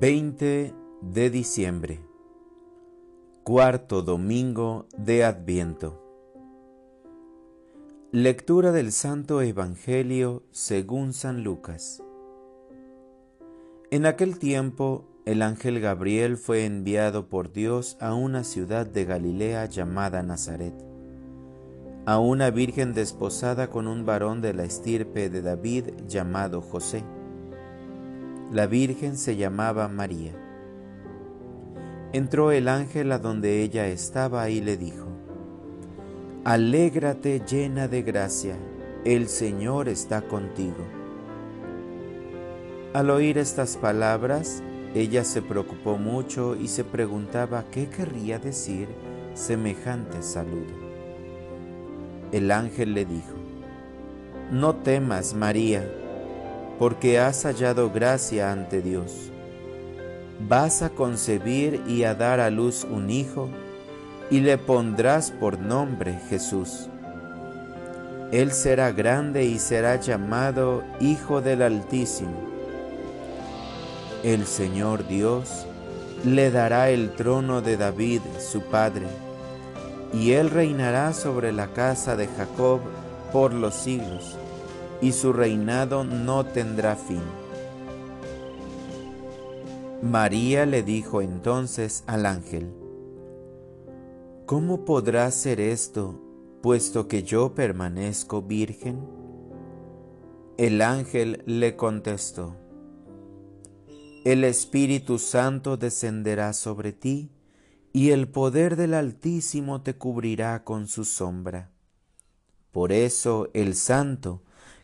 20 0.00 0.74
de 1.02 1.30
diciembre, 1.30 2.00
cuarto 3.42 4.02
domingo 4.02 4.86
de 4.96 5.24
Adviento. 5.24 6.00
Lectura 8.12 8.70
del 8.70 8.92
Santo 8.92 9.42
Evangelio 9.42 10.44
según 10.52 11.12
San 11.14 11.42
Lucas. 11.42 12.00
En 13.90 14.06
aquel 14.06 14.38
tiempo, 14.38 15.04
el 15.24 15.42
ángel 15.42 15.80
Gabriel 15.80 16.36
fue 16.36 16.64
enviado 16.64 17.28
por 17.28 17.50
Dios 17.50 17.96
a 18.00 18.14
una 18.14 18.44
ciudad 18.44 18.86
de 18.86 19.04
Galilea 19.04 19.64
llamada 19.64 20.22
Nazaret, 20.22 20.74
a 22.06 22.20
una 22.20 22.50
virgen 22.50 22.94
desposada 22.94 23.68
con 23.68 23.88
un 23.88 24.06
varón 24.06 24.42
de 24.42 24.54
la 24.54 24.62
estirpe 24.62 25.28
de 25.28 25.42
David 25.42 25.86
llamado 26.06 26.60
José 26.60 27.02
la 28.50 28.66
Virgen 28.66 29.18
se 29.18 29.36
llamaba 29.36 29.88
María. 29.88 30.32
Entró 32.12 32.50
el 32.50 32.68
ángel 32.68 33.12
a 33.12 33.18
donde 33.18 33.62
ella 33.62 33.86
estaba 33.88 34.48
y 34.48 34.62
le 34.62 34.78
dijo, 34.78 35.06
Alégrate 36.44 37.42
llena 37.46 37.88
de 37.88 38.02
gracia, 38.02 38.56
el 39.04 39.28
Señor 39.28 39.90
está 39.90 40.22
contigo. 40.22 40.86
Al 42.94 43.10
oír 43.10 43.36
estas 43.36 43.76
palabras, 43.76 44.62
ella 44.94 45.24
se 45.24 45.42
preocupó 45.42 45.98
mucho 45.98 46.56
y 46.56 46.68
se 46.68 46.84
preguntaba 46.84 47.66
qué 47.70 47.90
querría 47.90 48.38
decir 48.38 48.88
semejante 49.34 50.22
saludo. 50.22 50.72
El 52.32 52.50
ángel 52.50 52.94
le 52.94 53.04
dijo, 53.04 53.36
No 54.50 54.76
temas, 54.76 55.34
María, 55.34 55.86
porque 56.78 57.18
has 57.18 57.44
hallado 57.44 57.90
gracia 57.90 58.52
ante 58.52 58.80
Dios. 58.80 59.30
Vas 60.48 60.82
a 60.82 60.90
concebir 60.90 61.82
y 61.88 62.04
a 62.04 62.14
dar 62.14 62.38
a 62.38 62.50
luz 62.50 62.86
un 62.88 63.10
hijo, 63.10 63.48
y 64.30 64.40
le 64.40 64.58
pondrás 64.58 65.30
por 65.30 65.58
nombre 65.58 66.20
Jesús. 66.28 66.88
Él 68.30 68.52
será 68.52 68.92
grande 68.92 69.44
y 69.44 69.58
será 69.58 69.96
llamado 69.96 70.84
Hijo 71.00 71.40
del 71.40 71.62
Altísimo. 71.62 72.46
El 74.22 74.46
Señor 74.46 75.08
Dios 75.08 75.66
le 76.24 76.50
dará 76.50 76.90
el 76.90 77.12
trono 77.12 77.62
de 77.62 77.76
David, 77.76 78.20
su 78.38 78.60
padre, 78.60 79.06
y 80.12 80.32
él 80.32 80.50
reinará 80.50 81.14
sobre 81.14 81.52
la 81.52 81.68
casa 81.68 82.16
de 82.16 82.28
Jacob 82.28 82.80
por 83.32 83.54
los 83.54 83.74
siglos 83.74 84.36
y 85.00 85.12
su 85.12 85.32
reinado 85.32 86.04
no 86.04 86.44
tendrá 86.44 86.96
fin. 86.96 87.22
María 90.02 90.64
le 90.64 90.82
dijo 90.82 91.22
entonces 91.22 92.04
al 92.06 92.26
ángel, 92.26 92.72
¿Cómo 94.46 94.84
podrá 94.84 95.30
ser 95.30 95.60
esto, 95.60 96.20
puesto 96.62 97.06
que 97.06 97.22
yo 97.22 97.54
permanezco 97.54 98.42
virgen? 98.42 98.98
El 100.56 100.80
ángel 100.82 101.42
le 101.46 101.76
contestó, 101.76 102.56
El 104.24 104.44
Espíritu 104.44 105.18
Santo 105.18 105.76
descenderá 105.76 106.52
sobre 106.52 106.92
ti, 106.92 107.30
y 107.92 108.10
el 108.10 108.28
poder 108.28 108.76
del 108.76 108.94
Altísimo 108.94 109.82
te 109.82 109.96
cubrirá 109.96 110.64
con 110.64 110.86
su 110.86 111.04
sombra. 111.04 111.70
Por 112.72 112.92
eso 112.92 113.50
el 113.54 113.74
Santo, 113.74 114.42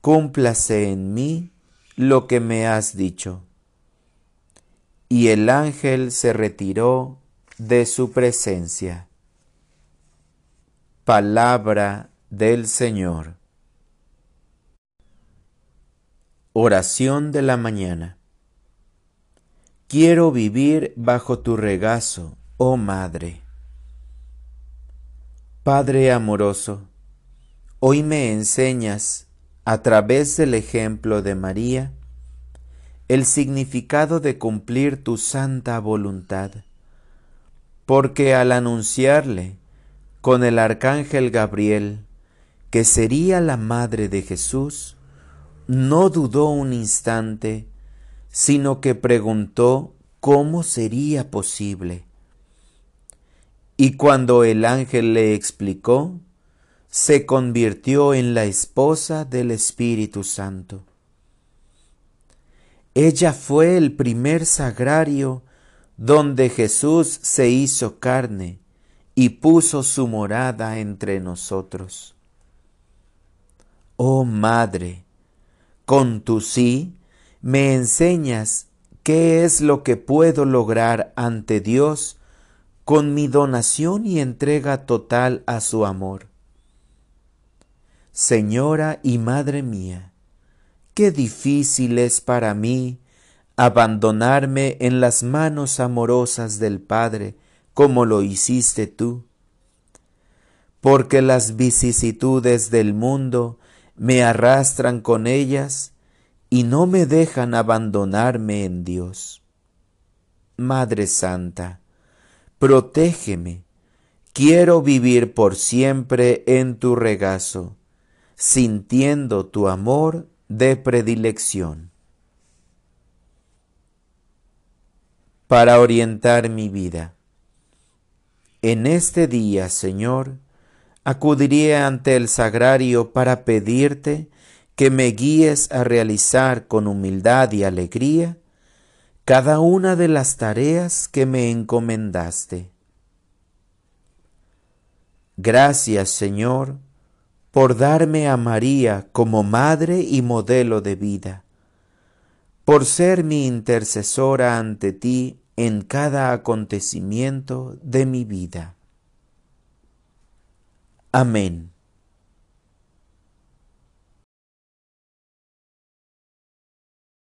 cúmplase 0.00 0.90
en 0.90 1.14
mí 1.14 1.52
lo 1.96 2.26
que 2.26 2.40
me 2.40 2.66
has 2.66 2.96
dicho. 2.96 3.42
Y 5.08 5.28
el 5.28 5.48
ángel 5.50 6.12
se 6.12 6.32
retiró 6.32 7.18
de 7.58 7.84
su 7.84 8.12
presencia. 8.12 9.08
Palabra 11.04 12.10
del 12.30 12.66
Señor. 12.66 13.34
Oración 16.52 17.32
de 17.32 17.42
la 17.42 17.56
mañana. 17.56 18.16
Quiero 19.88 20.30
vivir 20.30 20.94
bajo 20.96 21.40
tu 21.40 21.56
regazo, 21.56 22.36
oh 22.56 22.76
Madre. 22.76 23.42
Padre 25.64 26.12
amoroso, 26.12 26.88
hoy 27.80 28.02
me 28.02 28.32
enseñas 28.32 29.29
a 29.70 29.82
través 29.82 30.36
del 30.36 30.54
ejemplo 30.54 31.22
de 31.22 31.36
María, 31.36 31.92
el 33.06 33.24
significado 33.24 34.18
de 34.18 34.36
cumplir 34.36 35.04
tu 35.04 35.16
santa 35.16 35.78
voluntad, 35.78 36.50
porque 37.86 38.34
al 38.34 38.50
anunciarle 38.50 39.58
con 40.22 40.42
el 40.42 40.58
arcángel 40.58 41.30
Gabriel 41.30 42.00
que 42.70 42.82
sería 42.82 43.40
la 43.40 43.56
madre 43.56 44.08
de 44.08 44.22
Jesús, 44.22 44.96
no 45.68 46.10
dudó 46.10 46.48
un 46.48 46.72
instante, 46.72 47.68
sino 48.28 48.80
que 48.80 48.96
preguntó 48.96 49.94
cómo 50.18 50.64
sería 50.64 51.30
posible. 51.30 52.02
Y 53.76 53.92
cuando 53.92 54.42
el 54.42 54.64
ángel 54.64 55.14
le 55.14 55.34
explicó, 55.34 56.18
se 56.90 57.24
convirtió 57.24 58.14
en 58.14 58.34
la 58.34 58.44
esposa 58.44 59.24
del 59.24 59.52
Espíritu 59.52 60.24
Santo. 60.24 60.82
Ella 62.94 63.32
fue 63.32 63.76
el 63.76 63.92
primer 63.92 64.44
sagrario 64.44 65.42
donde 65.96 66.48
Jesús 66.48 67.20
se 67.22 67.48
hizo 67.48 68.00
carne 68.00 68.58
y 69.14 69.28
puso 69.28 69.84
su 69.84 70.08
morada 70.08 70.80
entre 70.80 71.20
nosotros. 71.20 72.16
Oh 73.96 74.24
Madre, 74.24 75.04
con 75.84 76.22
tu 76.22 76.40
sí 76.40 76.96
me 77.40 77.74
enseñas 77.74 78.66
qué 79.04 79.44
es 79.44 79.60
lo 79.60 79.84
que 79.84 79.96
puedo 79.96 80.44
lograr 80.44 81.12
ante 81.14 81.60
Dios 81.60 82.16
con 82.84 83.14
mi 83.14 83.28
donación 83.28 84.06
y 84.06 84.18
entrega 84.18 84.86
total 84.86 85.44
a 85.46 85.60
su 85.60 85.86
amor. 85.86 86.29
Señora 88.22 89.00
y 89.02 89.16
Madre 89.16 89.62
mía, 89.62 90.12
qué 90.92 91.10
difícil 91.10 91.98
es 91.98 92.20
para 92.20 92.52
mí 92.52 93.00
abandonarme 93.56 94.76
en 94.80 95.00
las 95.00 95.22
manos 95.22 95.80
amorosas 95.80 96.58
del 96.58 96.82
Padre, 96.82 97.34
como 97.72 98.04
lo 98.04 98.20
hiciste 98.20 98.86
tú, 98.86 99.24
porque 100.82 101.22
las 101.22 101.56
vicisitudes 101.56 102.70
del 102.70 102.92
mundo 102.92 103.58
me 103.96 104.22
arrastran 104.22 105.00
con 105.00 105.26
ellas 105.26 105.94
y 106.50 106.64
no 106.64 106.86
me 106.86 107.06
dejan 107.06 107.54
abandonarme 107.54 108.66
en 108.66 108.84
Dios. 108.84 109.42
Madre 110.58 111.06
Santa, 111.06 111.80
protégeme, 112.58 113.64
quiero 114.34 114.82
vivir 114.82 115.32
por 115.32 115.56
siempre 115.56 116.44
en 116.46 116.76
tu 116.76 116.96
regazo 116.96 117.78
sintiendo 118.40 119.44
tu 119.44 119.68
amor 119.68 120.26
de 120.48 120.74
predilección. 120.74 121.90
Para 125.46 125.78
orientar 125.78 126.48
mi 126.48 126.70
vida. 126.70 127.12
En 128.62 128.86
este 128.86 129.26
día, 129.26 129.68
Señor, 129.68 130.38
acudiré 131.04 131.76
ante 131.76 132.16
el 132.16 132.28
sagrario 132.28 133.12
para 133.12 133.44
pedirte 133.44 134.30
que 134.74 134.88
me 134.88 135.08
guíes 135.08 135.70
a 135.70 135.84
realizar 135.84 136.66
con 136.66 136.86
humildad 136.86 137.52
y 137.52 137.64
alegría 137.64 138.38
cada 139.26 139.60
una 139.60 139.96
de 139.96 140.08
las 140.08 140.38
tareas 140.38 141.08
que 141.08 141.26
me 141.26 141.50
encomendaste. 141.50 142.70
Gracias, 145.36 146.08
Señor, 146.08 146.78
por 147.50 147.76
darme 147.76 148.28
a 148.28 148.36
María 148.36 149.08
como 149.12 149.42
madre 149.42 150.02
y 150.02 150.22
modelo 150.22 150.80
de 150.80 150.94
vida, 150.94 151.44
por 152.64 152.84
ser 152.84 153.24
mi 153.24 153.46
intercesora 153.46 154.58
ante 154.58 154.92
ti 154.92 155.40
en 155.56 155.82
cada 155.82 156.32
acontecimiento 156.32 157.76
de 157.82 158.06
mi 158.06 158.24
vida. 158.24 158.76
Amén. 161.12 161.72